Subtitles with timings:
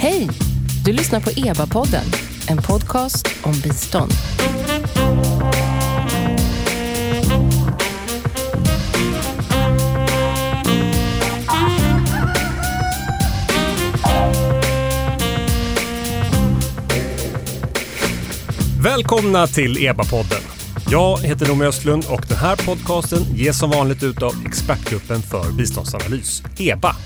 [0.00, 0.28] Hej!
[0.84, 2.04] Du lyssnar på EBA-podden,
[2.48, 4.12] en podcast om bistånd.
[18.82, 20.42] Välkomna till EBA-podden.
[20.90, 25.52] Jag heter Noomi Östlund och den här podcasten ges som vanligt ut av Expertgruppen för
[25.52, 26.96] biståndsanalys, EBA.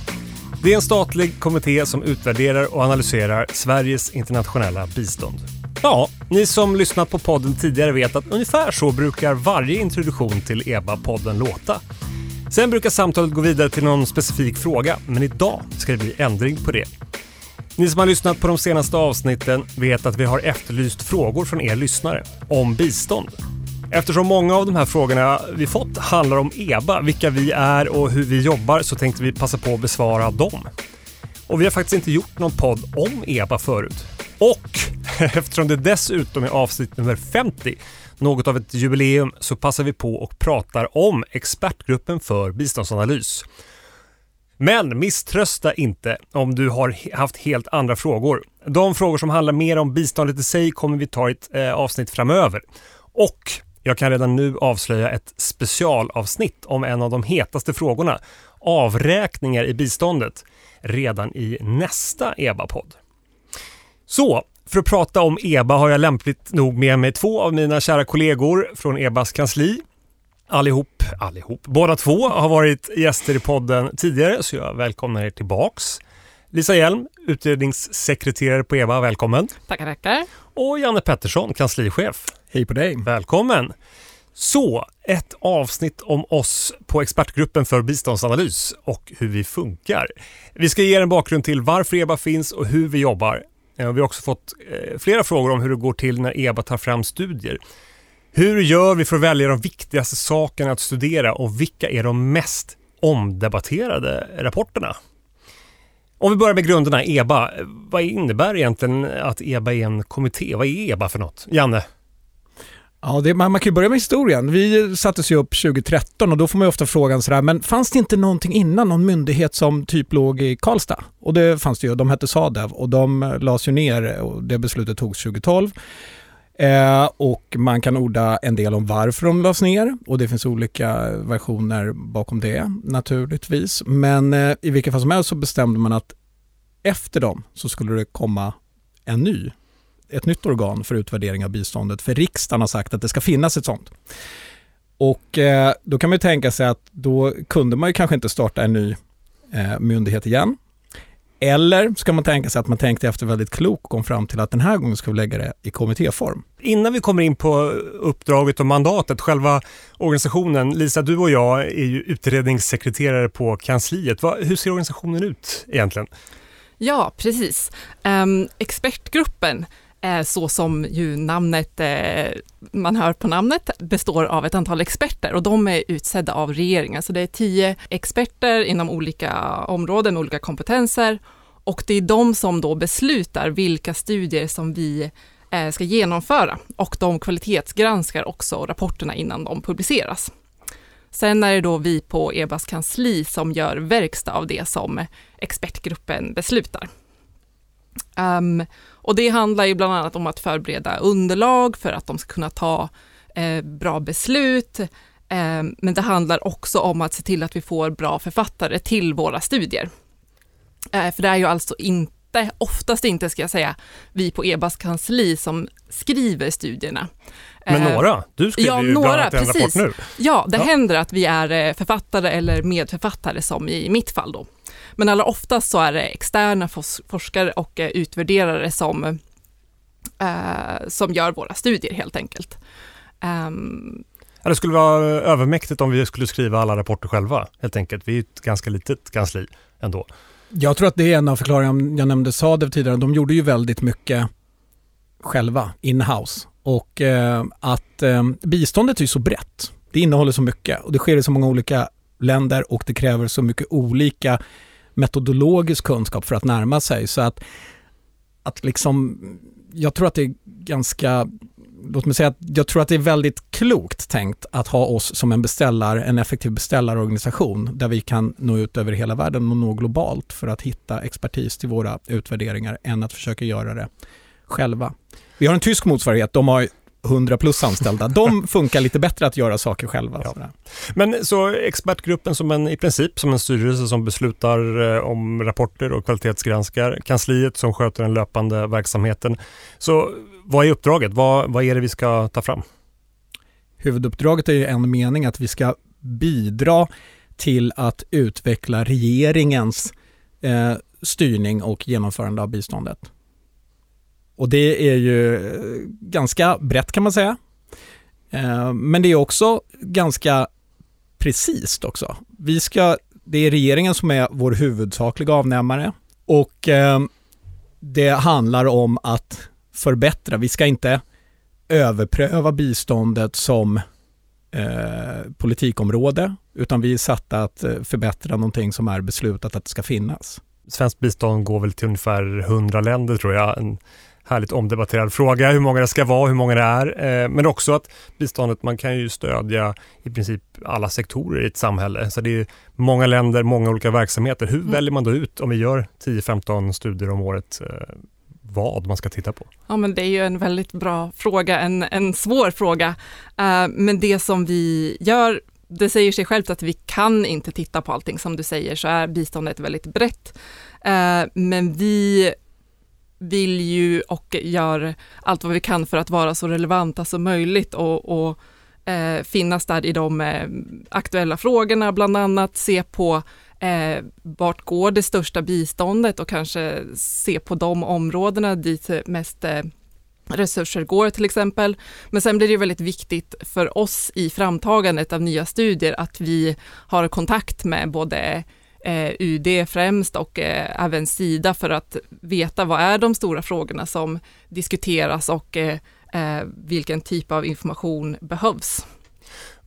[0.63, 5.41] Det är en statlig kommitté som utvärderar och analyserar Sveriges internationella bistånd.
[5.83, 10.63] Ja, ni som lyssnat på podden tidigare vet att ungefär så brukar varje introduktion till
[10.63, 11.81] EBA-podden låta.
[12.51, 16.57] Sen brukar samtalet gå vidare till någon specifik fråga, men idag ska det bli ändring
[16.57, 16.85] på det.
[17.77, 21.61] Ni som har lyssnat på de senaste avsnitten vet att vi har efterlyst frågor från
[21.61, 23.29] er lyssnare om bistånd.
[23.95, 28.11] Eftersom många av de här frågorna vi fått handlar om EBA, vilka vi är och
[28.11, 30.69] hur vi jobbar, så tänkte vi passa på att besvara dem.
[31.47, 34.07] Och vi har faktiskt inte gjort någon podd om EBA förut.
[34.39, 34.79] Och
[35.21, 37.75] eftersom det dessutom är avsnitt nummer 50,
[38.19, 43.45] något av ett jubileum, så passar vi på och pratar om Expertgruppen för biståndsanalys.
[44.57, 48.43] Men misströsta inte om du har haft helt andra frågor.
[48.67, 51.73] De frågor som handlar mer om biståndet i sig kommer vi ta i ett eh,
[51.73, 52.61] avsnitt framöver.
[53.15, 58.19] Och jag kan redan nu avslöja ett specialavsnitt om en av de hetaste frågorna,
[58.61, 60.45] avräkningar i biståndet,
[60.81, 62.95] redan i nästa EBA-podd.
[64.07, 67.81] Så, för att prata om EBA har jag lämpligt nog med mig två av mina
[67.81, 69.81] kära kollegor från EBAs kansli.
[70.49, 75.99] Allihop, allihop, båda två har varit gäster i podden tidigare så jag välkomnar er tillbaks.
[76.51, 79.49] Lisa Hjelm, utredningssekreterare på EBA, välkommen.
[79.69, 80.25] Tackar, tackar.
[80.55, 82.27] Och Janne Pettersson, kanslichef.
[82.55, 82.97] Hej på dig.
[83.05, 83.73] Välkommen!
[84.33, 90.07] Så, ett avsnitt om oss på Expertgruppen för biståndsanalys och hur vi funkar.
[90.55, 93.43] Vi ska ge er en bakgrund till varför EBA finns och hur vi jobbar.
[93.79, 96.63] Eh, vi har också fått eh, flera frågor om hur det går till när EBA
[96.63, 97.59] tar fram studier.
[98.33, 102.33] Hur gör vi för att välja de viktigaste sakerna att studera och vilka är de
[102.33, 104.97] mest omdebatterade rapporterna?
[106.19, 107.51] Om vi börjar med grunderna, EBA.
[107.91, 110.55] Vad innebär egentligen att EBA är en kommitté?
[110.55, 111.47] Vad är EBA för något?
[111.51, 111.83] Janne?
[113.05, 114.53] Ja, det, man, man kan ju börja med historien.
[114.53, 117.91] Vi sattes ju upp 2013 och då får man ju ofta frågan sådär, men fanns
[117.91, 121.05] det inte någonting innan, någon myndighet som typ låg i Karlstad?
[121.21, 124.59] Och det fanns det ju, de hette Sadev och de lades ju ner och det
[124.59, 125.71] beslutet togs 2012.
[126.59, 130.47] Eh, och man kan orda en del om varför de lades ner och det finns
[130.47, 133.83] olika versioner bakom det naturligtvis.
[133.87, 136.13] Men eh, i vilket fall som helst så bestämde man att
[136.83, 138.53] efter dem så skulle det komma
[139.05, 139.51] en ny,
[140.13, 142.03] ett nytt organ för utvärdering av biståndet.
[142.03, 143.91] För riksdagen har sagt att det ska finnas ett sånt.
[144.97, 148.29] Och eh, då kan man ju tänka sig att då kunde man ju kanske inte
[148.29, 148.97] starta en ny
[149.53, 150.57] eh, myndighet igen.
[151.41, 154.41] Eller ska man tänka sig att man tänkte efter väldigt klokt och kom fram till
[154.41, 156.43] att den här gången ska vi lägga det i kommittéform.
[156.61, 157.59] Innan vi kommer in på
[158.01, 159.61] uppdraget och mandatet, själva
[159.99, 160.71] organisationen.
[160.71, 164.23] Lisa, du och jag är ju utredningssekreterare på kansliet.
[164.23, 166.09] Vad, hur ser organisationen ut egentligen?
[166.79, 167.71] Ja, precis.
[168.05, 169.67] Um, expertgruppen,
[170.05, 172.31] Eh, så som ju namnet, eh,
[172.73, 177.03] man hör på namnet, består av ett antal experter och de är utsedda av regeringen.
[177.03, 181.19] Så det är tio experter inom olika områden med olika kompetenser
[181.65, 185.11] och det är de som då beslutar vilka studier som vi
[185.51, 190.33] eh, ska genomföra och de kvalitetsgranskar också rapporterna innan de publiceras.
[191.11, 195.07] Sen är det då vi på EBAs kansli som gör verkstad av det som
[195.39, 196.89] expertgruppen beslutar.
[198.17, 198.65] Um,
[199.03, 202.51] och det handlar ju bland annat om att förbereda underlag för att de ska kunna
[202.51, 202.89] ta
[203.35, 204.81] eh, bra beslut.
[205.29, 209.15] Eh, men det handlar också om att se till att vi får bra författare till
[209.15, 209.89] våra studier.
[210.93, 213.77] Eh, för det är ju alltså inte, oftast inte ska jag säga,
[214.13, 217.09] vi på EBAs kansli som skriver studierna.
[217.67, 218.25] Men Eh, några?
[218.35, 219.75] Du skriver ja, ju några, bland annat en rapport precis.
[219.75, 219.93] nu.
[220.17, 220.63] Ja, det Ja.
[220.65, 224.47] händer att vi är eh, författare eller medförfattare som i mitt fall då.
[224.93, 226.69] Men allra oftast så är det externa
[227.09, 229.05] forskare och eh, utvärderare som,
[230.19, 232.59] eh, som gör våra studier helt enkelt.
[234.43, 238.09] Ja, det skulle vara övermäktigt om vi skulle skriva alla rapporter själva, helt enkelt.
[238.09, 239.47] Vi är ett ganska litet kansli
[239.81, 240.07] ändå.
[240.49, 241.99] Jag tror att det är en av förklaringarna.
[241.99, 242.97] Jag nämnde Sadev tidigare.
[242.97, 244.29] De gjorde ju väldigt mycket
[245.21, 246.49] själva, in-house.
[246.63, 249.73] Och eh, att eh, biståndet är ju så brett.
[249.93, 251.89] Det innehåller så mycket och det sker i så många olika
[252.21, 254.39] länder och det kräver så mycket olika
[254.95, 257.07] metodologisk kunskap för att närma sig.
[257.07, 257.41] Så att,
[258.43, 259.19] att liksom,
[259.73, 261.29] jag tror att det är ganska
[261.89, 265.15] låt mig säga att jag tror att det är väldigt klokt tänkt att ha oss
[265.17, 269.57] som en beställare, en effektiv beställarorganisation där vi kan nå ut över hela världen och
[269.57, 273.89] nå globalt för att hitta expertis till våra utvärderingar än att försöka göra det
[274.45, 274.95] själva.
[275.39, 276.69] Vi har en tysk motsvarighet, de har
[277.05, 278.09] 100 plus anställda.
[278.09, 280.23] De funkar lite bättre att göra saker själva.
[280.25, 280.35] Ja.
[280.95, 285.93] Men så expertgruppen som en, i princip som en styrelse som beslutar eh, om rapporter
[285.93, 289.37] och kvalitetsgranskar, kansliet som sköter den löpande verksamheten.
[289.79, 290.11] Så
[290.45, 291.13] vad är uppdraget?
[291.13, 292.63] Vad, vad är det vi ska ta fram?
[293.77, 296.87] Huvuduppdraget är ju en mening att vi ska bidra
[297.37, 299.93] till att utveckla regeringens
[300.41, 300.73] eh,
[301.03, 302.99] styrning och genomförande av biståndet.
[304.37, 305.63] Och det är ju eh,
[306.01, 307.37] ganska brett kan man säga.
[308.31, 310.47] Eh, men det är också ganska
[311.19, 312.17] precis också.
[312.39, 315.93] Vi ska, det är regeringen som är vår huvudsakliga avnämare
[316.27, 317.01] och eh,
[317.81, 320.37] det handlar om att förbättra.
[320.37, 321.01] Vi ska inte
[321.69, 323.81] överpröva biståndet som
[324.51, 329.83] eh, politikområde utan vi är satta att förbättra någonting som är beslutat att det ska
[329.83, 330.41] finnas.
[330.69, 333.59] Svenskt bistånd går väl till ungefär 100 länder tror jag.
[333.59, 333.79] En
[334.25, 337.23] härligt omdebatterad fråga hur många det ska vara, hur många det är.
[337.23, 337.89] Eh, men också att
[338.19, 342.11] biståndet, man kan ju stödja i princip alla sektorer i ett samhälle.
[342.11, 342.47] Så det är
[342.77, 344.47] många länder, många olika verksamheter.
[344.47, 344.71] Hur mm.
[344.71, 347.97] väljer man då ut, om vi gör 10-15 studier om året, eh,
[348.43, 349.47] vad man ska titta på?
[349.67, 352.89] Ja, men det är ju en väldigt bra fråga, en, en svår fråga.
[352.89, 357.83] Uh, men det som vi gör, det säger sig självt att vi kan inte titta
[357.83, 358.19] på allting.
[358.19, 360.39] Som du säger så är biståndet väldigt brett.
[361.35, 362.35] Men vi
[363.23, 367.75] vill ju och gör allt vad vi kan för att vara så relevanta som möjligt
[367.75, 368.39] och, och
[368.85, 370.49] eh, finnas där i de eh,
[370.91, 373.23] aktuella frågorna, bland annat se på
[373.61, 379.63] eh, vart går det största biståndet och kanske se på de områdena dit mest eh,
[380.27, 381.77] resurser går till exempel.
[382.11, 386.57] Men sen blir det väldigt viktigt för oss i framtagandet av nya studier att vi
[386.65, 388.45] har kontakt med både
[388.85, 393.87] eh, UD främst och eh, även Sida för att veta vad är de stora frågorna
[393.87, 394.19] som
[394.49, 395.79] diskuteras och eh,
[396.13, 398.87] eh vilken typ av information behövs.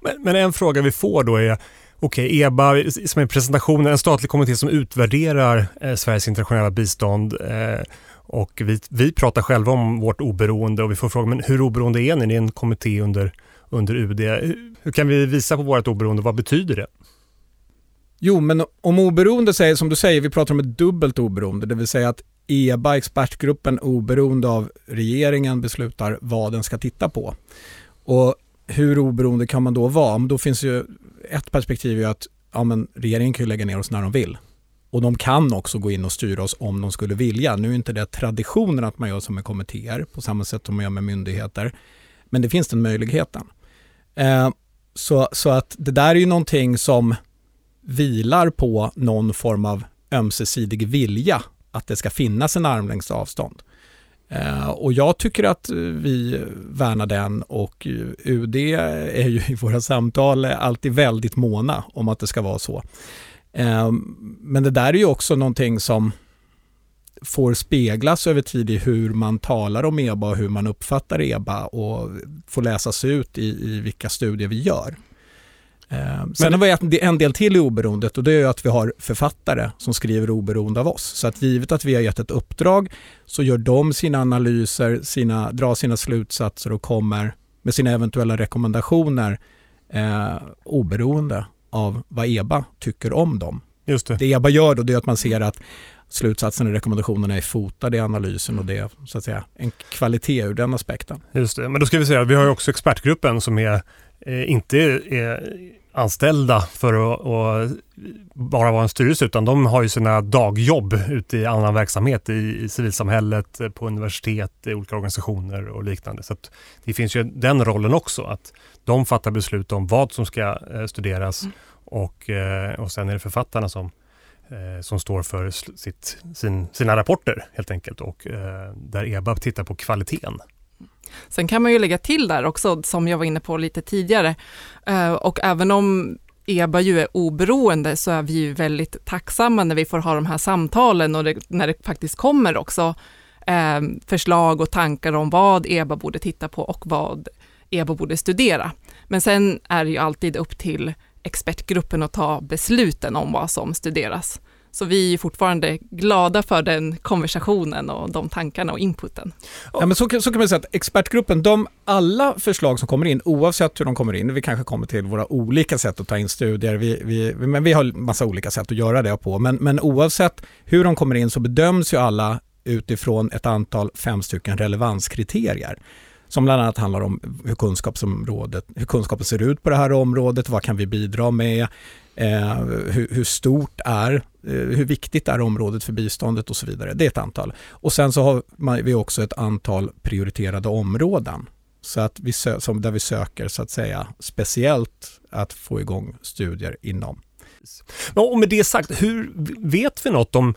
[0.01, 1.57] Men, men en fråga vi får då är
[1.99, 7.33] Okej, okay, EBA som är presentationen, en statlig kommitté som utvärderar eh, Sveriges internationella bistånd
[7.41, 7.81] eh,
[8.27, 12.01] och vi, vi pratar själva om vårt oberoende och vi får frågan, men hur oberoende
[12.01, 12.25] är ni?
[12.25, 13.33] Ni är en kommitté under,
[13.69, 14.19] under UD.
[14.81, 16.21] Hur kan vi visa på vårt oberoende?
[16.21, 16.87] Vad betyder det?
[18.19, 21.75] Jo, men om oberoende säger, som du säger, vi pratar om ett dubbelt oberoende, det
[21.75, 27.35] vill säga att EBA, expertgruppen, oberoende av regeringen beslutar vad den ska titta på.
[28.03, 28.35] Och
[28.67, 30.17] hur oberoende kan man då vara?
[30.17, 30.83] Men då finns ju
[31.29, 34.37] ett perspektiv är att ja, men regeringen kan ju lägga ner oss när de vill.
[34.89, 37.55] Och de kan också gå in och styra oss om de skulle vilja.
[37.55, 40.75] Nu är inte det traditionen att man gör som med kommittéer på samma sätt som
[40.75, 41.73] man gör med myndigheter.
[42.25, 43.47] Men det finns den möjligheten.
[44.15, 44.49] Eh,
[44.93, 47.15] så, så att det där är ju någonting som
[47.85, 53.61] vilar på någon form av ömsesidig vilja att det ska finnas en armlängds avstånd.
[54.29, 59.55] Eh, och jag tycker att eh, vi värnar den och eh, UD är ju i
[59.55, 62.83] våra samtal alltid väldigt måna om att det ska vara så.
[63.53, 63.91] Eh,
[64.39, 66.11] men det där är ju också någonting som
[67.21, 71.65] får speglas över tid i hur man talar om EBA och hur man uppfattar EBA
[71.65, 72.09] och
[72.47, 74.95] får läsas ut i, i vilka studier vi gör.
[75.89, 78.93] Eh, sen har vi en del till i oberoendet och det är att vi har
[78.99, 81.03] författare som skriver oberoende av oss.
[81.03, 82.91] Så att givet att vi har gett ett uppdrag
[83.25, 89.39] så gör de sina analyser, sina, drar sina slutsatser och kommer med sina eventuella rekommendationer
[89.93, 93.61] eh, oberoende av vad EBA tycker om dem.
[93.85, 94.15] Just det.
[94.15, 95.59] det EBA gör då det är att man ser att
[96.09, 100.41] slutsatserna och rekommendationerna är fotade i analysen och det är så att säga en kvalitet
[100.41, 101.21] ur den aspekten.
[101.31, 103.81] Just det, men då ska vi säga att vi har också expertgruppen som är
[104.25, 104.77] inte
[105.09, 105.53] är
[105.95, 107.77] anställda för att, att,
[108.33, 112.63] bara vara en styrelse utan de har ju sina dagjobb ute i annan verksamhet i,
[112.63, 116.23] i civilsamhället, på universitet, i olika organisationer och liknande.
[116.23, 116.35] Så
[116.83, 118.53] det finns ju den rollen också att
[118.83, 121.53] de fattar beslut om vad som ska eh, studeras mm.
[121.85, 123.91] och, eh, och sen är det författarna som
[124.49, 128.27] eh, som står för sitt, sin, sina rapporter helt enkelt och
[128.75, 130.39] där EBA tittar på kvaliteten
[131.29, 134.35] Sen kan man ju lägga till där också, som jag var inne på lite tidigare,
[134.85, 139.75] eh, och även om EBA ju är oberoende så är vi ju väldigt tacksamma när
[139.75, 142.95] vi får ha de här samtalen och det, när det faktiskt kommer också
[143.47, 147.27] eh, förslag och tankar om vad EBA borde titta på och vad
[147.69, 148.71] EBA borde studera.
[149.07, 153.73] Men sen är det ju alltid upp till expertgruppen att ta besluten om vad som
[153.73, 154.39] studeras.
[154.75, 159.31] Så vi är fortfarande glada för den konversationen och de tankarna och inputen.
[159.73, 163.21] Ja, men så, så kan man säga att expertgruppen, de, alla förslag som kommer in,
[163.25, 166.29] oavsett hur de kommer in, vi kanske kommer till våra olika sätt att ta in
[166.29, 169.79] studier, vi, vi, men vi har massa olika sätt att göra det på, men, men
[169.79, 175.79] oavsett hur de kommer in så bedöms ju alla utifrån ett antal, fem stycken relevanskriterier.
[176.27, 180.49] Som bland annat handlar om hur, kunskapsområdet, hur kunskapen ser ut på det här området,
[180.49, 181.67] vad kan vi bidra med,
[182.15, 186.93] eh, hur, hur, stort är, Eh, hur viktigt är området för biståndet och så vidare.
[186.93, 187.53] Det är ett antal.
[187.69, 191.49] Och sen så har vi också ett antal prioriterade områden
[191.81, 196.77] så att vi som där vi söker så att säga speciellt att få igång studier
[196.81, 197.21] inom.
[198.13, 200.55] Och med det sagt, hur vet vi något om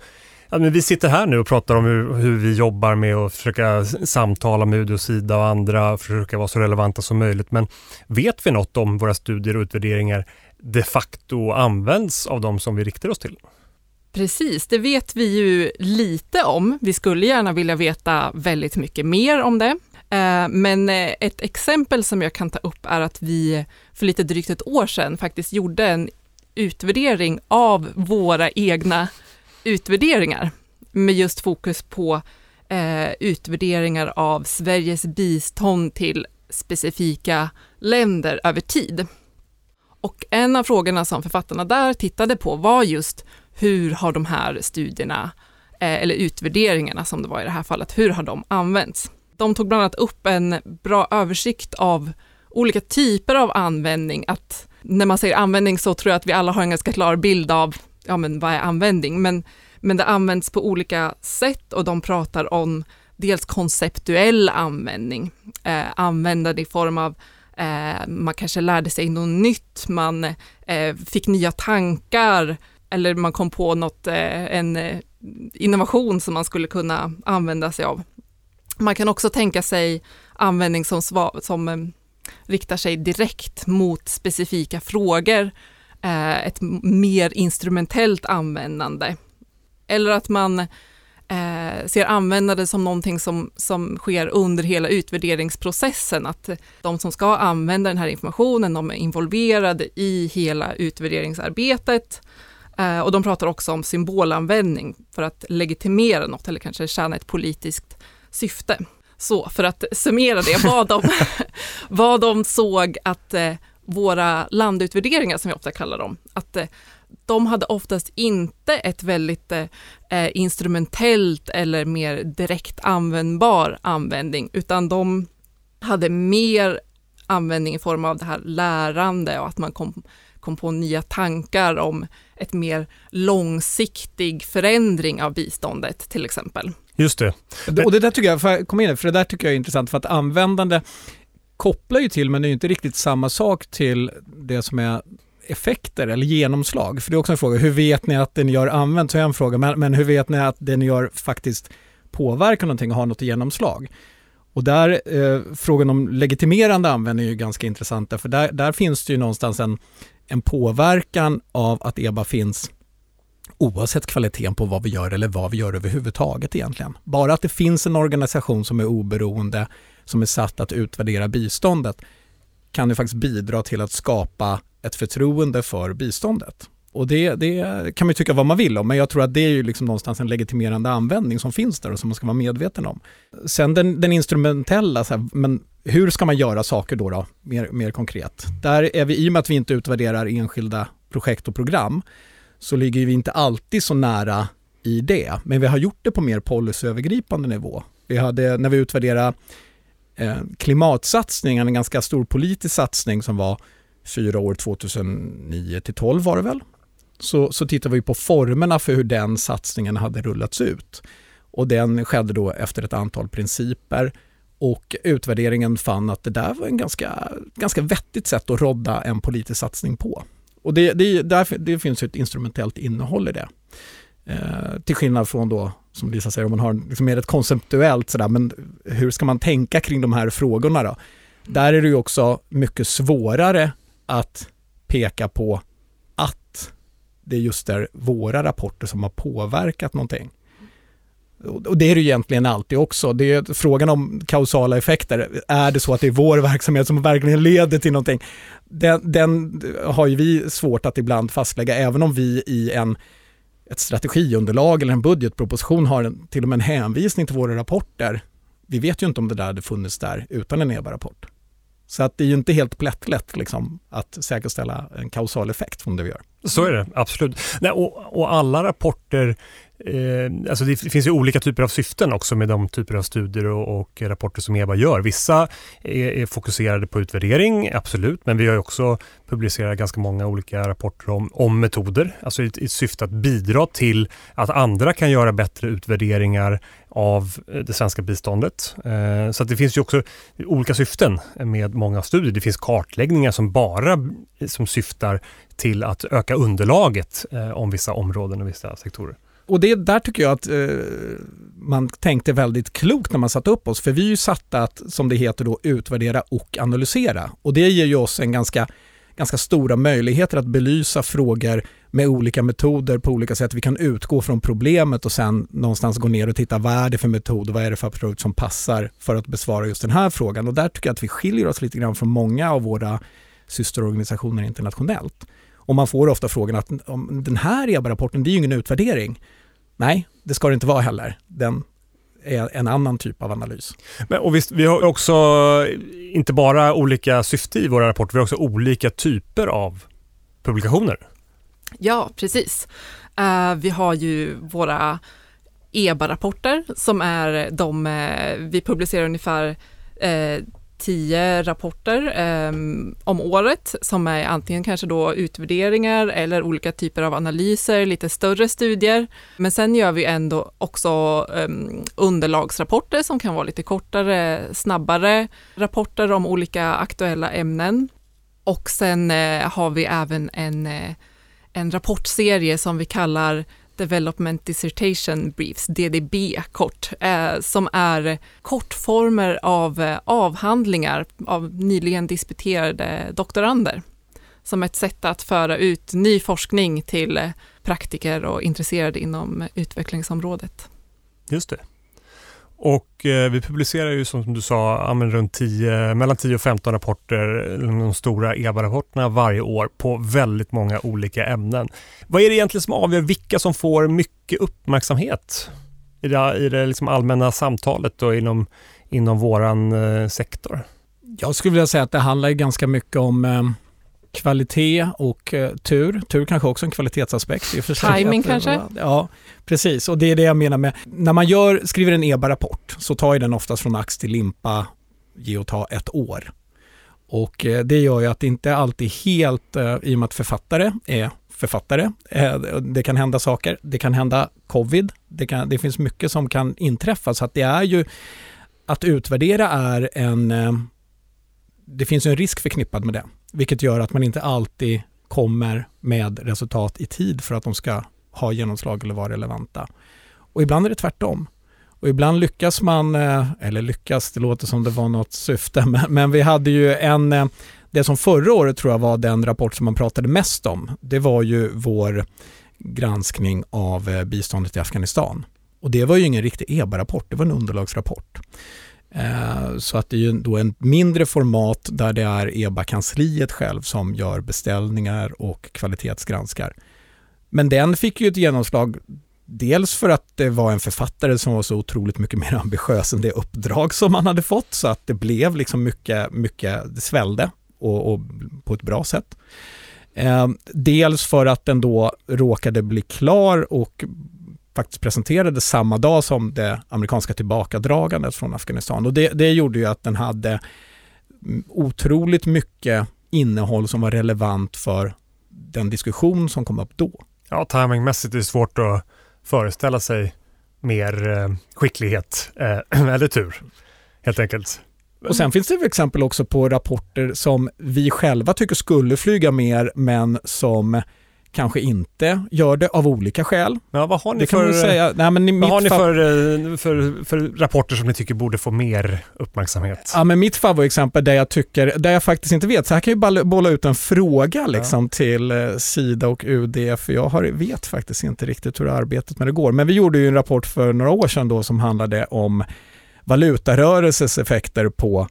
[0.50, 3.35] Ja, men vi sitter här nu och pratar om hur, hur vi jobbar med att
[3.35, 7.50] försöka samtala med UD och Sida och andra, försöka vara så relevanta som möjligt.
[7.50, 7.66] Men
[8.07, 10.25] vet vi något om våra studier och utvärderingar
[10.59, 13.37] de facto används av de som vi riktar oss till?
[14.18, 16.78] Precis, det vet vi ju lite om.
[16.80, 19.78] Vi skulle gärna vilja veta väldigt mycket mer om det.
[20.10, 24.22] Eh, men eh, ett exempel som jag kan ta upp är att vi för lite
[24.22, 26.08] drygt ett år sedan faktiskt gjorde en
[26.54, 29.08] utvärdering av våra egna
[29.64, 30.50] utvärderingar
[30.92, 32.22] med just fokus på
[32.68, 39.06] eh, utvärderingar av Sveriges bistånd till specifika länder över tid.
[40.00, 43.25] Och en av frågorna som författarna där tittade på var just
[43.58, 45.30] hur har de här studierna,
[45.80, 49.10] eh, eller utvärderingarna som det var i det här fallet, hur har de använts?
[49.36, 52.12] De tog bland annat upp en bra översikt av
[52.50, 56.52] olika typer av användning, att när man säger användning så tror jag att vi alla
[56.52, 57.74] har en ganska klar bild av
[58.04, 59.22] ja, men vad är användning?
[59.22, 59.44] Men,
[59.80, 62.84] men det används på olika sätt och de pratar om
[63.16, 65.30] dels konceptuell användning,
[65.62, 67.14] eh, användande i form av
[67.56, 70.24] eh, man kanske lärde sig något nytt, man
[70.66, 72.56] eh, fick nya tankar
[72.90, 74.99] eller man kom på något, eh, en eh,
[75.54, 78.02] innovation som man skulle kunna använda sig av.
[78.78, 80.02] Man kan också tänka sig
[80.35, 81.02] användning som,
[81.42, 81.76] som eh,
[82.47, 85.50] riktar sig direkt mot specifika frågor
[86.45, 89.16] ett mer instrumentellt användande.
[89.87, 90.66] Eller att man
[91.87, 96.50] ser användande som någonting som, som sker under hela utvärderingsprocessen, att
[96.83, 102.21] de som ska använda den här informationen, de är involverade i hela utvärderingsarbetet
[102.78, 107.26] Eh, och de pratar också om symbolanvändning för att legitimera något eller kanske tjäna ett
[107.26, 107.97] politiskt
[108.30, 108.78] syfte.
[109.16, 111.02] Så för att summera det, vad de,
[111.88, 113.54] vad de såg att eh,
[113.85, 116.66] våra landutvärderingar, som vi ofta kallar dem, att eh,
[117.26, 119.64] de hade oftast inte ett väldigt eh,
[120.11, 125.26] eh, instrumentellt eller mer direkt användbar användning, utan de
[125.80, 126.80] hade mer
[127.26, 130.02] användning i form av det här lärande och att man kom,
[130.40, 132.06] kom på nya tankar om
[132.40, 136.71] ett mer långsiktig förändring av biståndet till exempel.
[136.97, 137.33] Just det.
[137.85, 139.90] Och det där tycker jag, för, kom in, för det där tycker jag är intressant
[139.90, 140.80] för att användande
[141.57, 145.02] kopplar ju till, men det är inte riktigt samma sak till det som är
[145.47, 147.02] effekter eller genomslag.
[147.02, 149.14] För det är också en fråga, hur vet ni att det ni gör används?
[149.14, 151.71] Är en fråga, men, men hur vet ni att det ni gör faktiskt
[152.11, 153.88] påverkar någonting och har något genomslag?
[154.52, 159.04] Och där, eh, frågan om legitimerande användning är ju ganska intressant, för där, där finns
[159.04, 159.78] det ju någonstans en,
[160.28, 162.70] en påverkan av att EBA finns
[163.58, 166.99] oavsett kvaliteten på vad vi gör eller vad vi gör överhuvudtaget egentligen.
[167.04, 169.68] Bara att det finns en organisation som är oberoende,
[170.04, 171.97] som är satt att utvärdera biståndet
[172.73, 176.70] kan ju faktiskt bidra till att skapa ett förtroende för biståndet.
[176.92, 179.40] Och det, det, kan man tycka vad man vill om, men jag tror att det
[179.40, 182.35] är ju liksom någonstans en legitimerande användning som finns där och som man ska vara
[182.35, 183.00] medveten om.
[183.47, 187.68] Sen den, den instrumentella, så här, men hur ska man göra saker då, då mer,
[187.73, 188.47] mer konkret?
[188.62, 192.02] Där är vi, i och med att vi inte utvärderar enskilda projekt och program,
[192.59, 194.49] så ligger vi inte alltid så nära
[194.83, 197.83] i det, men vi har gjort det på mer policyövergripande nivå.
[198.07, 199.33] Vi hade, när vi utvärderade
[200.16, 203.61] eh, klimatsatsningen, en ganska stor politisk satsning som var
[204.04, 206.61] fyra år 2009 till 12 var det väl.
[207.18, 211.02] Så, så tittade vi på formerna för hur den satsningen hade rullats ut.
[211.50, 214.12] Och den skedde då efter ett antal principer
[214.58, 219.20] och utvärderingen fann att det där var en ganska, ganska vettigt sätt att rodda en
[219.20, 220.25] politisk satsning på.
[220.62, 223.48] Och det, det, där, det finns ett instrumentellt innehåll i det.
[224.25, 228.10] Eh, till skillnad från då, som Lisa säger, om man har liksom mer ett konceptuellt
[228.10, 228.52] sådär, men
[228.84, 230.96] hur ska man tänka kring de här frågorna då?
[231.46, 233.72] Där är det ju också mycket svårare
[234.06, 234.48] att
[234.87, 235.60] peka på
[237.28, 240.30] det just är våra rapporter som har påverkat någonting.
[241.44, 243.12] Och det är det egentligen alltid också.
[243.12, 245.28] Det är frågan om kausala effekter.
[245.49, 248.20] Är det så att det är vår verksamhet som verkligen leder till någonting?
[248.64, 252.97] Den, den har ju vi svårt att ibland fastlägga, även om vi i en
[253.70, 258.20] ett strategiunderlag eller en budgetproposition har en, till och med en hänvisning till våra rapporter.
[258.66, 261.26] Vi vet ju inte om det där hade funnits där utan en EBA-rapport.
[261.87, 265.97] Så att det är ju inte helt plättlätt liksom, att säkerställa en kausal effekt från
[265.97, 266.23] det vi gör.
[266.45, 267.40] Så är det, absolut.
[267.61, 269.37] Nej, och, och alla rapporter
[269.87, 273.47] Eh, alltså det finns ju olika typer av syften också med de typer av studier
[273.47, 275.00] och, och rapporter som EBA gör.
[275.00, 275.49] Vissa
[275.82, 281.11] är, är, fokuserade på utvärdering, absolut, men vi har också publicerat ganska många olika rapporter
[281.11, 285.68] om, om metoder, alltså i, i syfte att bidra till att andra kan göra bättre
[285.68, 288.75] utvärderingar av eh, det svenska biståndet.
[288.85, 290.02] Eh, så det finns ju också
[290.47, 292.32] olika syften med många studier.
[292.32, 293.97] Det finns kartläggningar som bara
[294.47, 295.20] som syftar
[295.56, 299.16] till att öka underlaget eh, om vissa områden och vissa sektorer
[299.48, 300.68] och det där tycker jag att eh,
[301.56, 304.82] man tänkte väldigt klokt när man satte upp oss, för vi är ju satta att,
[304.88, 307.30] som det heter då, utvärdera och analysera.
[307.42, 308.66] Och det ger ju oss en ganska,
[309.16, 313.54] ganska stora möjligheter att belysa frågor med olika metoder på olika sätt.
[313.54, 316.98] Vi kan utgå från problemet och sen någonstans gå ner och titta vad är det
[316.98, 319.90] för metod och vad är det för approach som passar för att besvara just den
[319.90, 320.48] här frågan.
[320.48, 323.00] Och där tycker jag att vi skiljer oss lite grann från många av våra
[323.46, 325.26] systerorganisationer internationellt.
[325.68, 329.20] Och man får ofta frågan att om den här EBA-rapporten, det är ju ingen utvärdering.
[329.76, 331.18] Nej, det ska det inte vara heller.
[331.26, 331.64] Den
[332.25, 333.75] är en annan typ av analys.
[334.08, 335.14] Men, och visst, vi har också
[336.12, 339.84] inte bara olika syfte i våra rapporter, vi har också olika typer av
[340.42, 340.96] publikationer.
[341.78, 342.68] Ja, precis.
[343.20, 344.98] Uh, vi har ju våra
[345.72, 349.48] EBA-rapporter som är de, uh, vi publicerar ungefär
[350.04, 350.44] uh,
[350.78, 352.52] tio rapporter eh,
[353.04, 358.49] om året som är antingen kanske då utvärderingar eller olika typer av analyser, lite större
[358.49, 359.06] studier.
[359.37, 361.49] Men sen gör vi ändå också eh,
[361.94, 367.88] underlagsrapporter som kan vara lite kortare, snabbare rapporter om olika aktuella ämnen.
[368.44, 370.94] Och sen eh, har vi även en, eh,
[371.52, 373.44] en rapportserie som vi kallar
[373.78, 383.12] Development Dissertation Briefs, DDB kort, eh, som är kortformer av eh, avhandlingar av nyligen disputerade
[383.12, 383.82] doktorander
[384.42, 387.30] som ett sätt att föra ut ny forskning till eh,
[387.62, 390.68] praktiker och intresserade inom utvecklingsområdet.
[391.30, 391.58] Just det.
[392.60, 397.59] Och eh, vi publicerar ju som du sa runt 10, mellan 10 och 15 rapporter,
[397.59, 401.68] de stora EBA-rapporterna varje år på väldigt många olika ämnen.
[402.06, 405.50] Vad är det egentligen som avgör vilka som får mycket uppmärksamhet
[406.02, 408.46] i det, i det liksom allmänna samtalet och inom,
[408.88, 410.61] inom våran eh, sektor?
[411.20, 413.42] Jag skulle vilja säga att det handlar ganska mycket om eh
[414.18, 416.00] kvalitet och eh, tur.
[416.09, 417.54] Tur kanske också en kvalitetsaspekt.
[417.54, 418.61] I Timing kanske?
[418.76, 419.09] Ja,
[419.44, 419.88] precis.
[419.88, 423.14] Och det är det jag menar med, när man gör, skriver en EBA-rapport så tar
[423.14, 424.66] ju den oftast från ax till limpa,
[425.16, 426.33] ge och ta ett år.
[427.09, 430.14] Och eh, det gör ju att det inte alltid helt, eh, i och med att
[430.14, 435.59] författare är författare, eh, det kan hända saker, det kan hända covid, det, kan, det
[435.59, 437.85] finns mycket som kan inträffa så att det är ju,
[438.66, 440.52] att utvärdera är en, eh,
[441.64, 443.04] det finns en risk förknippad med det.
[443.32, 447.82] Vilket gör att man inte alltid kommer med resultat i tid för att de ska
[448.10, 449.66] ha genomslag eller vara relevanta.
[450.32, 451.26] Och ibland är det tvärtom.
[451.80, 456.10] Och ibland lyckas man, eh, eller lyckas, det låter som det var något syfte, men,
[456.10, 457.26] vi hade ju en, eh,
[457.70, 460.98] det som förra året tror jag var den rapport som man pratade mest om, det
[460.98, 462.04] var ju vår
[462.58, 465.26] granskning av eh, biståndet i Afghanistan.
[465.60, 468.18] Och det var ju ingen riktig EBA-rapport, det var en underlagsrapport.
[468.90, 473.62] Eh, så att det är ju då en mindre format där det är EBA-kansliet själv
[473.62, 476.53] som gör beställningar och kvalitetsgranskar.
[477.31, 478.77] Men den fick ju ett genomslag
[479.31, 483.01] Dels för att det var en författare som var så otroligt mycket mer ambitiös än
[483.01, 487.31] det uppdrag som man hade fått så att det blev liksom mycket, mycket, det svällde
[487.59, 488.01] och, och
[488.44, 489.16] på ett bra sätt.
[489.94, 493.85] Eh, dels för att den då råkade bli klar och
[494.59, 498.87] faktiskt presenterades samma dag som det amerikanska tillbakadragandet från Afghanistan.
[498.87, 500.40] Och det, det gjorde ju att den hade
[501.49, 504.94] otroligt mycket innehåll som var relevant för
[505.29, 507.05] den diskussion som kom upp då.
[507.31, 508.85] Ja, timingmässigt är det svårt att
[509.25, 510.14] föreställa sig
[510.61, 512.59] mer eh, skicklighet eh,
[512.94, 513.42] eller tur,
[514.03, 514.61] helt enkelt.
[515.09, 519.73] Och sen finns det exempel också på rapporter som vi själva tycker skulle flyga mer,
[519.75, 520.83] men som
[521.32, 523.58] kanske inte gör det av olika skäl.
[523.70, 524.92] Ja, vad har ni, för, säga.
[524.94, 528.50] Nej, men vad har ni för, eh, för, för, rapporter som ni tycker borde få
[528.50, 529.92] mer uppmärksamhet?
[529.94, 533.00] Ja, men mitt favoritexempel där jag tycker, där jag faktiskt inte vet, så här kan
[533.00, 534.88] jag bolla ut en fråga liksom ja.
[534.96, 539.28] till eh, Sida och UD, för jag har, vet faktiskt inte riktigt hur arbetet med
[539.28, 539.52] det går.
[539.52, 542.44] Men vi gjorde ju en rapport för några år sedan då som handlade om
[543.04, 545.08] valutarörelses effekter på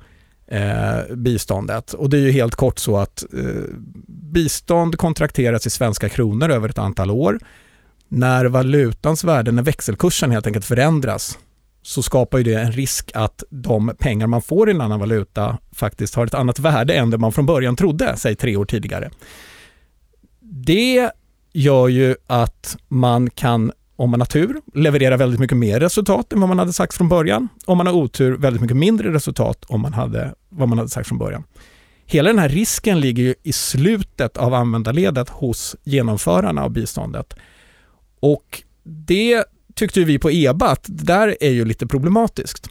[0.47, 1.93] eh, biståndet.
[1.93, 3.63] Och det är ju helt kort så att eh,
[4.07, 7.39] bistånd kontrakteras i svenska kronor över ett antal år.
[8.07, 11.37] När valutans värde, när växelkursen helt enkelt förändras
[11.81, 15.57] så skapar ju det en risk att de pengar man får i en annan valuta
[15.71, 19.11] faktiskt har ett annat värde än det man från början trodde, säg tre år tidigare.
[20.39, 21.11] Det
[21.53, 26.39] gör ju att man kan, om man har tur, leverera väldigt mycket mer resultat än
[26.39, 27.49] vad man hade sagt från början.
[27.65, 31.07] Om man har otur, väldigt mycket mindre resultat om man hade, vad man hade sagt
[31.07, 31.43] från början.
[32.05, 37.33] Hela den här risken ligger ju i slutet av användarledet hos genomförarna av biståndet.
[38.19, 39.43] Och det
[39.75, 42.69] tyckte vi på EBA att det där är ju lite problematiskt.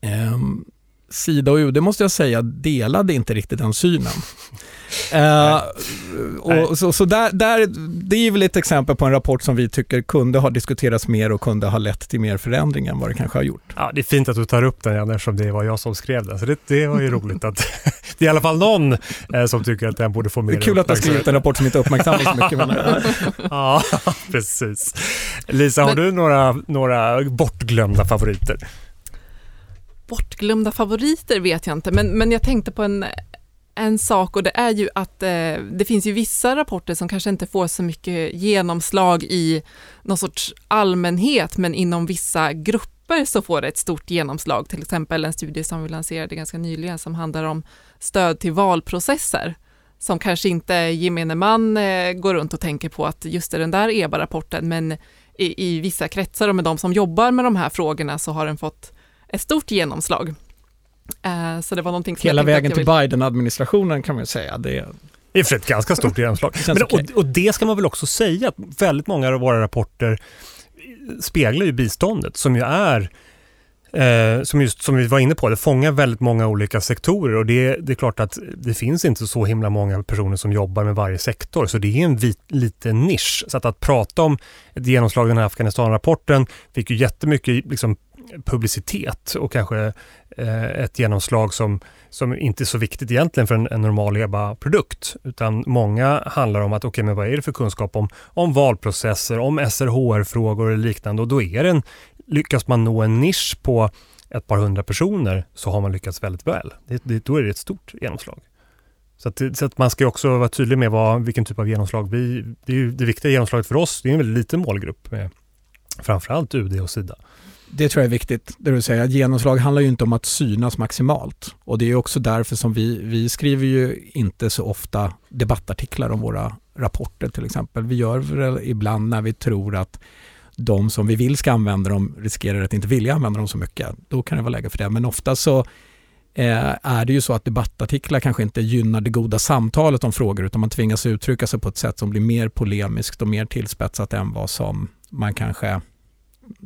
[0.00, 0.64] Ehm,
[1.12, 4.12] Sida och UD måste jag säga delade inte riktigt den synen.
[5.14, 5.62] uh,
[6.40, 7.66] och, så, så där, där,
[8.04, 11.32] det är väl ett exempel på en rapport som vi tycker kunde ha diskuterats mer
[11.32, 13.72] och kunde ha lett till mer förändring än vad det kanske har gjort.
[13.76, 16.26] Ja, det är fint att du tar upp den, eftersom det var jag som skrev
[16.26, 16.38] den.
[16.38, 17.56] Så det, det var ju roligt att
[18.18, 18.92] det är i alla fall någon
[19.34, 21.28] eh, som tycker att den borde få mer Det är kul att du har skrivit
[21.28, 22.58] en rapport som inte uppmärksammas så mycket.
[22.58, 22.76] Men,
[23.50, 23.82] ja,
[24.30, 24.94] precis.
[25.48, 28.56] Lisa, har du några, några bortglömda favoriter?
[30.12, 33.04] Bortglömda favoriter vet jag inte, men, men jag tänkte på en,
[33.74, 37.30] en sak och det är ju att eh, det finns ju vissa rapporter som kanske
[37.30, 39.62] inte får så mycket genomslag i
[40.02, 44.68] någon sorts allmänhet, men inom vissa grupper så får det ett stort genomslag.
[44.68, 47.62] Till exempel en studie som vi lanserade ganska nyligen som handlar om
[47.98, 49.54] stöd till valprocesser
[49.98, 53.70] som kanske inte gemene man eh, går runt och tänker på att just det den
[53.70, 54.92] där EBA-rapporten, men
[55.38, 58.46] i, i vissa kretsar och med de som jobbar med de här frågorna så har
[58.46, 58.92] den fått
[59.32, 60.34] ett stort genomslag.
[61.26, 64.58] Uh, så det var någonting som Hela vägen till Biden-administrationen kan man säga.
[64.58, 64.86] Det
[65.32, 66.54] det är för ett ganska stort genomslag.
[66.66, 70.20] Men, och, och, det ska man väl också säga, att väldigt många av våra rapporter
[71.20, 73.10] speglar ju biståndet som ju är
[73.92, 77.46] Eh, som, just, som vi var inne på, det fångar väldigt många olika sektorer och
[77.46, 80.94] det, det är klart att det finns inte så himla många personer som jobbar med
[80.94, 83.44] varje sektor, så det är en vit, liten nisch.
[83.48, 84.38] Så att, att prata om
[84.74, 87.96] ett genomslag i den här Afghanistan-rapporten fick ju jättemycket liksom,
[88.44, 89.92] publicitet och kanske
[90.36, 95.16] eh, ett genomslag som, som inte är så viktigt egentligen för en, en normal EBA-produkt.
[95.24, 98.52] Utan många handlar om att okej, okay, men vad är det för kunskap om, om
[98.52, 101.82] valprocesser, om SRHR-frågor och liknande och då är det en,
[102.26, 103.90] lyckas man nå en nisch på
[104.30, 106.74] ett par hundra personer så har man lyckats väldigt väl.
[106.86, 108.40] Det, det, då är det ett stort genomslag.
[109.16, 112.10] Så att, så att man ska också vara tydlig med vad, vilken typ av genomslag
[112.10, 112.44] vi...
[112.66, 115.30] Det, är ju, det viktiga genomslaget för oss, det är en väldigt liten målgrupp med
[116.02, 117.16] framförallt UD och Sida.
[117.74, 119.06] Det tror jag är viktigt, det du säger.
[119.06, 121.54] Genomslag handlar ju inte om att synas maximalt.
[121.64, 126.20] Och det är också därför som vi, vi skriver ju inte så ofta debattartiklar om
[126.20, 127.84] våra rapporter till exempel.
[127.84, 130.00] Vi gör det ibland när vi tror att
[130.56, 133.88] de som vi vill ska använda dem riskerar att inte vilja använda dem så mycket.
[134.08, 134.90] Då kan det vara läge för det.
[134.90, 135.58] Men ofta så
[136.34, 140.46] eh, är det ju så att debattartiklar kanske inte gynnar det goda samtalet om frågor
[140.46, 144.12] utan man tvingas uttrycka sig på ett sätt som blir mer polemiskt och mer tillspetsat
[144.12, 145.80] än vad som man kanske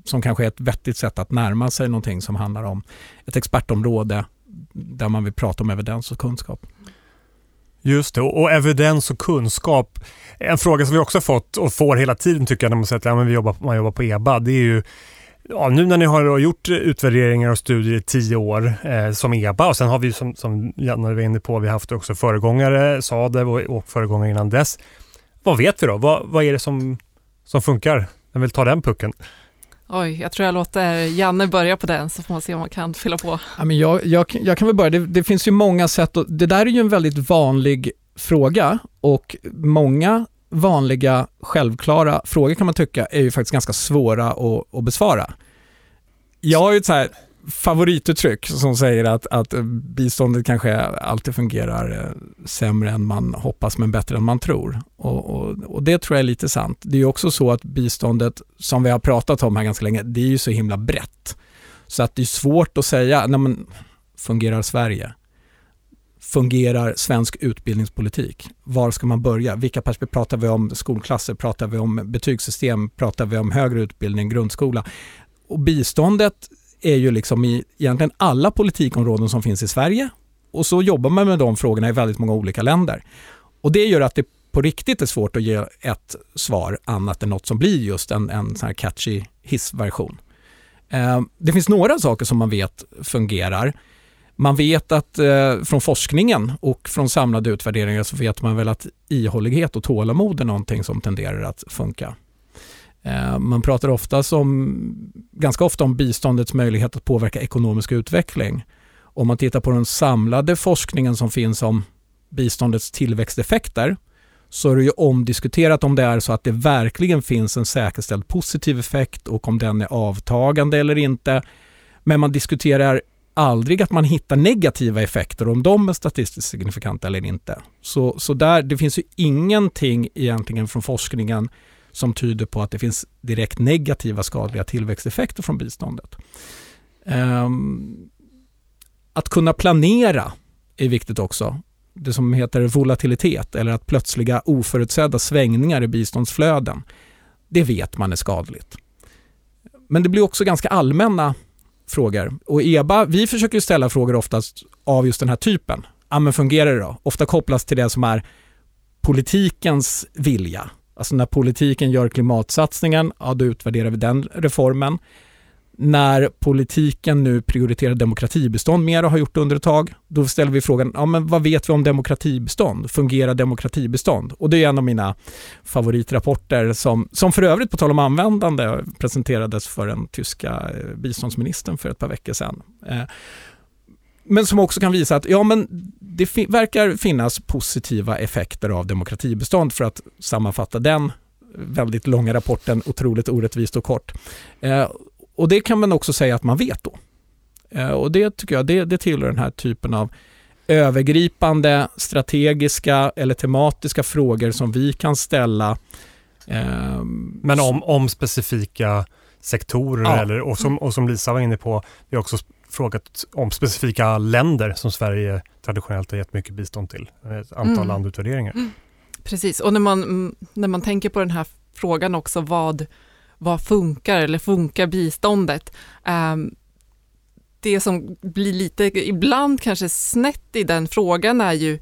[0.05, 2.83] som kanske är ett vettigt sätt att närma sig någonting som handlar om
[3.27, 4.25] ett expertområde
[4.73, 6.67] där man vill prata om evidens och kunskap.
[7.83, 9.99] Just det, och evidens och kunskap.
[10.39, 12.99] En fråga som vi också fått och får hela tiden tycker jag när man säger
[12.99, 14.83] att ja, men vi jobbar, man jobbar på EBA, det är ju
[15.49, 19.67] Ja, nu när ni har gjort utvärderingar och studier i tio år eh, som EBA
[19.67, 23.03] och sen har vi som, som Janne var inne på, vi har haft också föregångare,
[23.03, 24.79] SADEV och, och föregångare innan dess.
[25.43, 25.97] Vad vet vi då?
[25.97, 26.99] Vad, vad är det som,
[27.45, 28.07] som funkar?
[28.33, 29.13] Vem vill ta den pucken.
[29.89, 32.69] Oj, jag tror jag låter Janne börja på den så får man se om man
[32.69, 33.39] kan fylla på.
[33.59, 36.33] Ja, men jag, jag, jag kan väl börja, det, det finns ju många sätt och
[36.33, 42.75] det där är ju en väldigt vanlig fråga och många vanliga självklara frågor kan man
[42.75, 45.33] tycka är ju faktiskt ganska svåra att, att besvara.
[46.41, 47.09] Jag har ju ett så här
[47.49, 49.55] favorituttryck som säger att, att
[49.97, 54.81] biståndet kanske alltid fungerar eh, sämre än man hoppas men bättre än man tror.
[54.97, 56.79] Och, och, och, det tror jag är lite sant.
[56.83, 60.21] Det är också så att biståndet, som vi har pratat om här ganska länge, det
[60.21, 61.37] är ju så himla brett.
[61.87, 63.67] Så att det är svårt att säga, nej men,
[64.19, 65.13] fungerar Sverige?
[66.21, 68.49] Fungerar svensk utbildningspolitik?
[68.65, 69.57] Var ska man börja?
[69.57, 70.71] Vilka perspektiv pratar vi om?
[70.71, 71.35] Skolklasser?
[71.35, 72.89] Pratar vi om betygssystem?
[72.89, 74.85] Pratar vi om högre utbildning, grundskola?
[75.49, 76.49] Och biståndet
[76.87, 80.09] är ju liksom i egentligen alla politikområden som finns i Sverige
[80.53, 83.05] och så jobbar man med de frågorna i väldigt många olika länder.
[83.61, 87.29] Och det gör att det på riktigt är svårt att ge ett svar annat än
[87.29, 90.21] något som blir just en, en sån här catchy hissversion.
[90.89, 93.73] Eh, det finns några saker som man vet fungerar.
[94.37, 98.87] Man vet att eh, från forskningen och från samlade utvärderingar så vet man väl att
[99.09, 102.15] ihållighet och tålamod är någonting som tenderar att funka.
[103.07, 104.79] Eh, man pratar ofta som,
[105.33, 108.65] ganska ofta om biståndets möjlighet att påverka ekonomisk utveckling.
[109.01, 111.85] Om man tittar på den samlade forskningen som finns om
[112.29, 113.97] biståndets tillväxteffekter
[114.49, 118.29] så är det ju omdiskuterat om det är så att det verkligen finns en säkerställd
[118.29, 121.43] positiv effekt och om den är avtagande eller inte.
[122.05, 123.03] Men man diskuterar
[123.35, 127.59] aldrig att man hittar negativa effekter, om de är statistiskt signifikanta eller inte.
[127.81, 131.49] Så, så där, det finns ju ingenting egentligen från forskningen
[131.97, 136.17] som tyder på att det finns direkt negativa skadliga tillväxteffekter från biståndet.
[137.07, 137.97] Ehm,
[139.13, 140.33] att kunna planera
[140.77, 141.61] är viktigt också.
[141.95, 146.83] Det som heter volatilitet eller att plötsliga oförutsedda svängningar i biståndsflöden.
[147.49, 148.77] Det vet man är skadligt.
[149.89, 151.35] Men det blir också ganska allmänna
[151.89, 152.39] frågor.
[152.47, 155.87] Och EBA, vi försöker ställa frågor oftast av just den här typen.
[156.09, 156.99] Ja, men fungerar det då?
[157.03, 158.27] Ofta kopplas till det som är
[159.01, 160.71] politikens vilja.
[160.97, 164.99] Alltså när politiken gör klimatsatsningen, ja då utvärderar vi den reformen
[165.79, 170.53] när politiken nu prioriterar demokratibistånd mer och har gjort det under ett tag, då ställer
[170.53, 172.91] vi frågan, ja men vad vet vi om demokratibistånd?
[172.91, 174.33] Fungerar demokratibistånd?
[174.39, 175.15] Och det är en av mina
[175.65, 181.79] favoritrapporter som, som för övrigt på tal om användande presenterades för den tyska eh, biståndsministern
[181.79, 182.63] för ett par veckor sedan.
[182.89, 183.03] Eh,
[184.29, 185.67] men som också kan visa att ja, men
[186.01, 191.13] det fi verkar finnas positiva effekter av demokratibestånd för att sammanfatta den
[191.55, 194.13] väldigt långa rapporten otroligt orättvist och kort.
[194.61, 194.91] Eh,
[195.37, 196.99] och det kan man också säga att man vet då.
[197.71, 200.09] Eh, och det tycker jag, det, det tillhör den här typen av
[200.69, 205.79] övergripande, strategiska eller tematiska frågor som vi kan ställa.
[206.47, 207.05] Eh,
[207.43, 209.07] Men om, om specifika
[209.41, 210.17] sektorer ja.
[210.17, 212.37] eller, och, som, och som Lisa var inne på, vi har också
[212.77, 217.11] frågat om specifika länder som Sverige traditionellt har gett mycket bistånd till.
[217.41, 217.89] Ett antal mm.
[217.89, 218.53] landutvärderingar.
[218.53, 218.71] Mm.
[219.23, 222.87] Precis, och när man, när man tänker på den här frågan också, vad,
[223.39, 225.77] vad funkar eller funkar biståndet?
[226.09, 226.55] Um,
[227.61, 231.79] det som blir lite, ibland kanske snett i den frågan är ju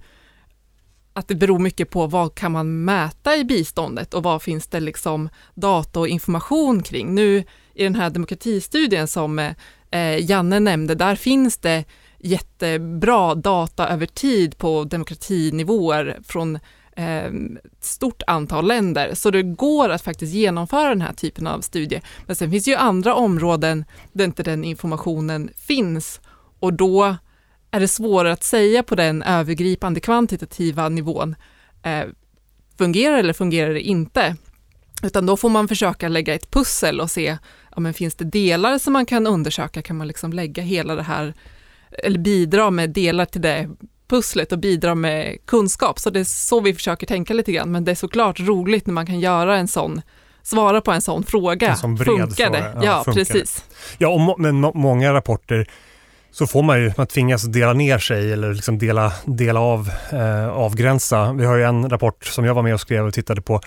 [1.12, 4.80] att det beror mycket på vad kan man mäta i biståndet och vad finns det
[4.80, 7.14] liksom data och information kring.
[7.14, 9.54] Nu i den här demokratistudien som eh,
[9.94, 11.84] Eh, Janne nämnde, där finns det
[12.18, 16.58] jättebra data över tid på demokratinivåer från
[16.96, 22.00] ett stort antal länder, så det går att faktiskt genomföra den här typen av studie.
[22.26, 26.20] Men sen finns det ju andra områden där inte den informationen finns
[26.60, 27.16] och då
[27.70, 31.36] är det svårare att säga på den övergripande kvantitativa nivån,
[31.82, 32.04] eh,
[32.78, 34.36] fungerar eller fungerar det inte?
[35.02, 37.38] Utan då får man försöka lägga ett pussel och se,
[37.74, 39.82] ja, men finns det delar som man kan undersöka?
[39.82, 41.34] Kan man liksom lägga hela det här,
[41.90, 43.68] eller bidra med delar till det
[44.08, 45.98] pusslet och bidra med kunskap.
[45.98, 47.72] Så det är så vi försöker tänka lite grann.
[47.72, 50.02] Men det är såklart roligt när man kan göra en sån
[50.42, 51.68] svara på en sån fråga.
[51.70, 52.72] En sån funkar det?
[52.74, 53.64] Ja, ja funkar precis.
[53.98, 55.68] Ja, och må, men må, många rapporter
[56.30, 60.48] så får man ju, man tvingas dela ner sig eller liksom dela, dela av, eh,
[60.48, 61.32] avgränsa.
[61.32, 63.60] Vi har ju en rapport som jag var med och skrev och tittade på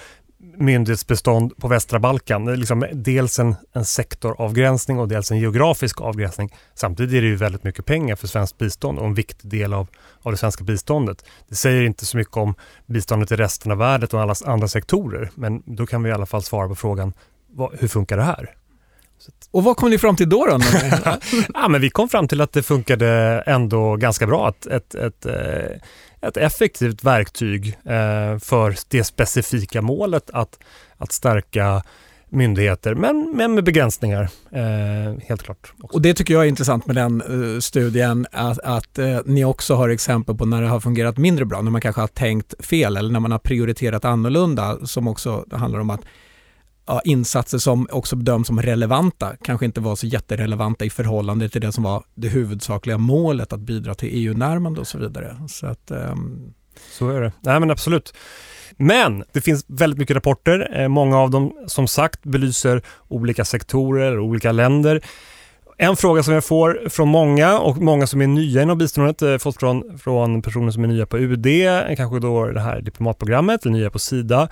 [0.59, 2.45] myndighetsbestånd på västra Balkan.
[2.45, 6.53] Det är liksom dels en, en sektoravgränsning och dels en geografisk avgränsning.
[6.73, 9.87] Samtidigt är det ju väldigt mycket pengar för svenskt bistånd och en viktig del av,
[10.21, 11.25] av det svenska biståndet.
[11.49, 15.29] Det säger inte så mycket om biståndet i resten av världen och alla andra sektorer,
[15.35, 17.13] men då kan vi i alla fall svara på frågan,
[17.47, 18.55] vad, hur funkar det här?
[19.51, 20.45] Och vad kom ni fram till då?
[20.45, 20.59] då?
[21.53, 23.07] ja, men vi kom fram till att det funkade
[23.45, 24.47] ändå ganska bra.
[24.47, 25.25] Att ett, ett,
[26.21, 30.59] ett effektivt verktyg eh, för det specifika målet att,
[30.97, 31.83] att stärka
[32.29, 34.29] myndigheter, men, men med begränsningar.
[34.51, 35.73] Eh, helt klart.
[35.81, 35.95] Också.
[35.95, 39.75] Och Det tycker jag är intressant med den eh, studien, att, att eh, ni också
[39.75, 42.97] har exempel på när det har fungerat mindre bra, när man kanske har tänkt fel
[42.97, 46.01] eller när man har prioriterat annorlunda, som också handlar om att
[46.87, 51.61] ja, insatser som också bedöms som relevanta kanske inte var så jätterelevanta i förhållande till
[51.61, 55.37] det som var det huvudsakliga målet att bidra till EU-närmande och så vidare.
[55.47, 56.53] Så, att, um...
[56.91, 57.31] så är det.
[57.41, 58.13] Nej men absolut.
[58.77, 60.81] Men det finns väldigt mycket rapporter.
[60.81, 65.01] Eh, många av dem som sagt belyser olika sektorer och olika länder.
[65.79, 69.37] En fråga som jag får från många och många som är nya inom biståndet, eh,
[69.37, 71.47] fått från, från personer som är nya på UD,
[71.97, 74.49] kanske då det här diplomatprogrammet, eller nya på Sida.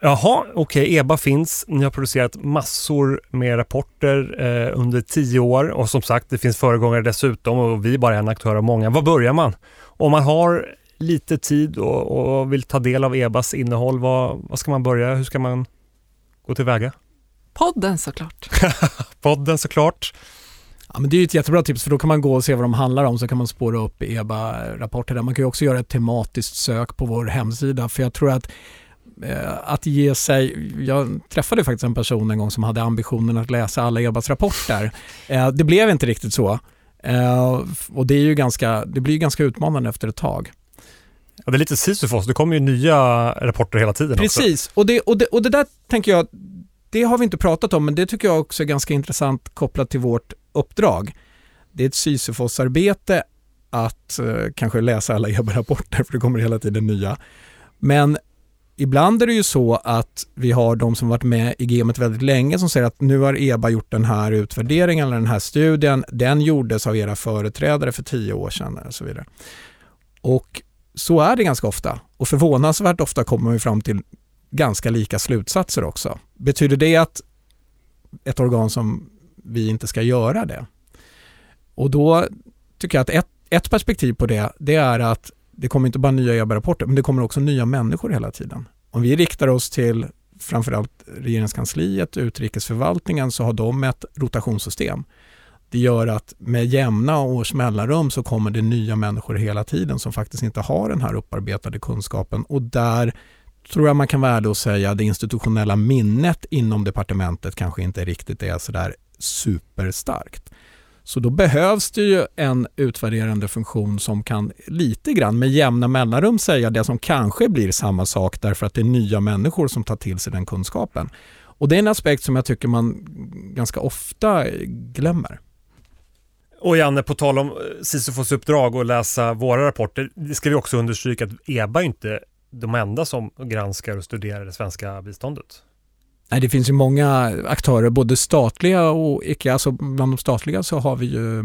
[0.00, 5.68] Jaha, okej, okay, EBA finns, ni har producerat massor med rapporter eh, under tio år
[5.68, 8.90] och som sagt, det finns föregångare dessutom och vi är bara en aktör av många.
[8.90, 9.56] Var börjar man?
[9.82, 10.66] Om man har
[10.98, 15.14] lite tid och, och vill ta del av EBAs innehåll, vad, vad ska man börja?
[15.14, 15.66] Hur ska man
[16.46, 16.92] gå tillväga?
[17.54, 18.48] Podden såklart.
[19.20, 20.12] Podden såklart.
[20.96, 22.64] Ja, men det är ett jättebra tips för då kan man gå och se vad
[22.64, 25.22] de handlar om så kan man spåra upp EBA-rapporter där.
[25.22, 28.50] Man kan ju också göra ett tematiskt sök på vår hemsida för jag tror att
[29.22, 33.50] eh, att ge sig, jag träffade faktiskt en person en gång som hade ambitionen att
[33.50, 34.90] läsa alla EBAs rapporter.
[35.28, 36.58] Eh, det blev inte riktigt så.
[37.02, 40.50] Eh, och det, är ju ganska, det blir ganska utmanande efter ett tag.
[41.44, 45.00] Ja, det är lite Sisyfos, det kommer ju nya rapporter hela tiden Precis, och det,
[45.00, 46.26] och, det, och det där tänker jag,
[46.90, 49.90] det har vi inte pratat om, men det tycker jag också är ganska intressant kopplat
[49.90, 51.14] till vårt uppdrag.
[51.72, 53.22] Det är ett Sisyfos-arbete
[53.70, 57.16] att eh, kanske läsa alla EBA-rapporter, för det kommer hela tiden nya.
[57.78, 58.18] Men
[58.76, 62.22] ibland är det ju så att vi har de som varit med i gamet väldigt
[62.22, 66.04] länge som säger att nu har EBA gjort den här utvärderingen eller den här studien.
[66.08, 69.24] Den gjordes av era företrädare för tio år sedan och så vidare.
[70.20, 70.62] Och
[70.94, 74.02] så är det ganska ofta och förvånansvärt ofta kommer vi fram till
[74.50, 76.18] ganska lika slutsatser också.
[76.34, 77.20] Betyder det att
[78.24, 79.10] ett organ som
[79.46, 80.66] vi inte ska göra det?
[81.74, 82.26] Och då
[82.78, 86.12] tycker jag att ett, ett perspektiv på det, det är att det kommer inte bara
[86.12, 88.68] nya EBA-rapporter, men det kommer också nya människor hela tiden.
[88.90, 90.06] Om vi riktar oss till
[90.40, 95.04] framförallt regeringskansliet, utrikesförvaltningen, så har de ett rotationssystem.
[95.70, 100.12] Det gör att med jämna års mellanrum så kommer det nya människor hela tiden som
[100.12, 103.14] faktiskt inte har den här upparbetade kunskapen och där
[103.72, 107.82] tror jag man kan vara ärlig och säga att det institutionella minnet inom departementet kanske
[107.82, 110.50] inte riktigt är sådär superstarkt.
[111.04, 116.38] Så då behövs det ju en utvärderande funktion som kan lite grann med jämna mellanrum
[116.38, 119.96] säga det som kanske blir samma sak därför att det är nya människor som tar
[119.96, 121.10] till sig den kunskapen.
[121.58, 123.06] Och det är en aspekt som jag tycker man
[123.54, 124.44] ganska ofta
[124.94, 125.40] glömmer.
[126.60, 130.54] Och Janne, på tal om eh, Sisyfos uppdrag och läsa våra rapporter, det ska vi
[130.54, 135.62] också understryka att EBA är inte de enda som granskar och studerar det svenska biståndet.
[136.28, 139.52] Nej, det finns ju många aktörer, både statliga och icke.
[139.52, 141.44] Alltså bland de statliga så har vi ju eh,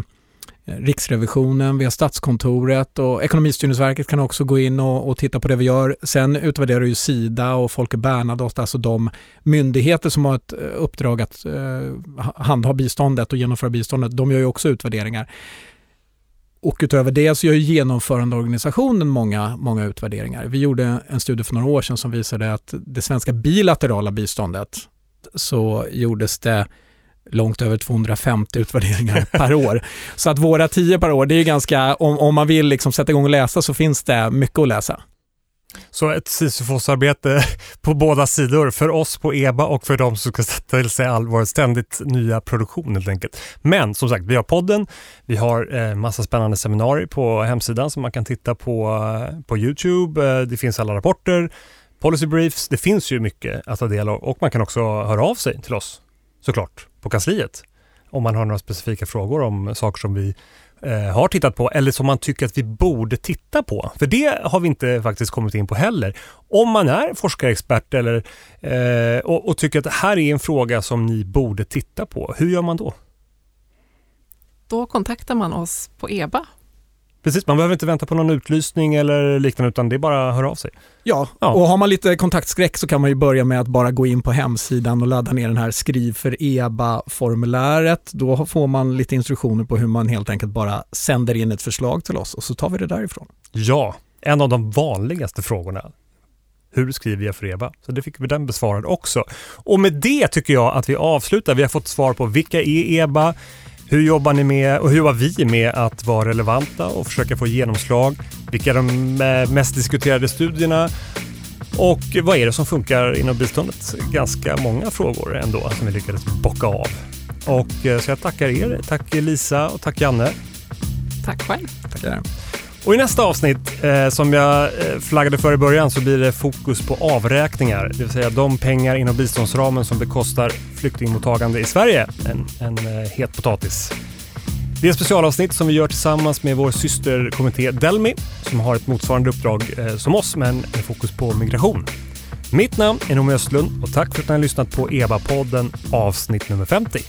[0.66, 5.56] Riksrevisionen, vi har Statskontoret och Ekonomistyrningsverket kan också gå in och, och, titta på det
[5.56, 5.96] vi gör.
[6.04, 9.10] Sen utvärderar ju Sida och Folke Bernadotte, alltså de
[9.44, 14.40] myndigheter som har ett eh, uppdrag att eh, handha biståndet och genomföra biståndet, de gör
[14.40, 15.30] ju också utvärderingar.
[16.62, 20.46] Och utöver det så gör genomförandeorganisationen många, många utvärderingar.
[20.46, 24.78] Vi gjorde en studie för några år sedan som visade att det svenska bilaterala biståndet
[25.36, 26.68] så gjordes det
[27.32, 29.82] långt över 250 utvärderingar per år.
[30.16, 33.12] Så att våra 10 per år, det är ganska, om, om man vill liksom sätta
[33.12, 35.02] igång och läsa så finns det mycket att läsa.
[35.92, 37.44] Så ett sisyfosarbete
[37.82, 41.06] på båda sidor, för oss på EBA och för de som ska sätta till sig
[41.06, 43.38] all vår ständigt nya produktion helt enkelt.
[43.62, 44.88] Men som sagt, vi har podden,
[45.26, 48.88] vi har eh, massa spännande seminarier på hemsidan som man kan titta på
[49.32, 50.26] eh, på Youtube.
[50.26, 51.50] Eh, det finns alla rapporter,
[52.00, 55.24] policy briefs, det finns ju mycket att ta del av och man kan också höra
[55.24, 56.02] av sig till oss
[56.42, 57.64] såklart på kansliet
[58.12, 60.36] om man har några specifika frågor om saker som vi
[60.84, 63.92] Eh, har tittat på eller som man tycker att vi borde titta på.
[64.00, 66.18] För det har vi inte faktiskt kommit in på heller.
[66.50, 68.24] Om man är forskarexpert eller,
[68.60, 72.34] eh, och, och tycker att det här är en fråga som ni borde titta på,
[72.38, 72.94] hur gör man då?
[74.68, 76.46] Då kontaktar man oss på EBA
[77.24, 80.36] Precis, man behöver inte vänta på någon utlysning eller liknande utan det är bara att
[80.36, 80.72] höra av sig.
[81.04, 83.92] Ja, ja, och har man lite kontaktskräck så kan man ju börja med att bara
[83.92, 88.12] gå in på hemsidan och ladda ner den här skriv för EBA-formuläret.
[88.14, 92.04] Då får man lite instruktioner på hur man helt enkelt bara sänder in ett förslag
[92.04, 93.28] till oss och så tar vi det därifrån.
[93.52, 95.92] Ja, en av de vanligaste frågorna.
[96.74, 97.72] Hur skriver jag för EBA?
[97.86, 99.24] Så det fick vi den besvarad också.
[99.56, 101.56] Och med det tycker jag att vi avslutar.
[101.56, 103.34] Vi har fått svar på vilka är EBA?
[103.92, 107.48] Hur jobbar ni med och hur jobbar vi med att vara relevanta och försöka få
[107.48, 108.16] genomslag?
[108.52, 109.16] Vilka är de
[109.54, 110.90] mest diskuterade studierna?
[111.78, 113.96] Och vad är det som funkar inom biståndet?
[114.12, 116.88] Ganska många frågor ändå som vi lyckades bocka av.
[117.46, 118.80] Och eh, så jag tackar er.
[118.88, 120.30] Tack Lisa och tack Janne.
[121.26, 121.68] Tack själv.
[121.92, 122.22] Tackar.
[122.86, 126.32] Och i nästa avsnitt, eh, som jag eh, flaggade för i början, så blir det
[126.32, 127.88] fokus på avräkningar.
[127.94, 132.08] Det vill säga de pengar inom biståndsramen som bekostar flyktingmottagande i Sverige.
[132.30, 133.92] En, en eh, het potatis.
[134.82, 138.88] Det är ett specialavsnitt som vi gör tillsammans med vår systerkommitté Delmi som har ett
[138.88, 141.86] motsvarande uppdrag eh, som oss men med fokus på migration.
[142.54, 146.50] Mitt namn är Noomi Östlund och tack för att ni har lyssnat på EBA-podden avsnitt
[146.50, 147.00] nummer 50.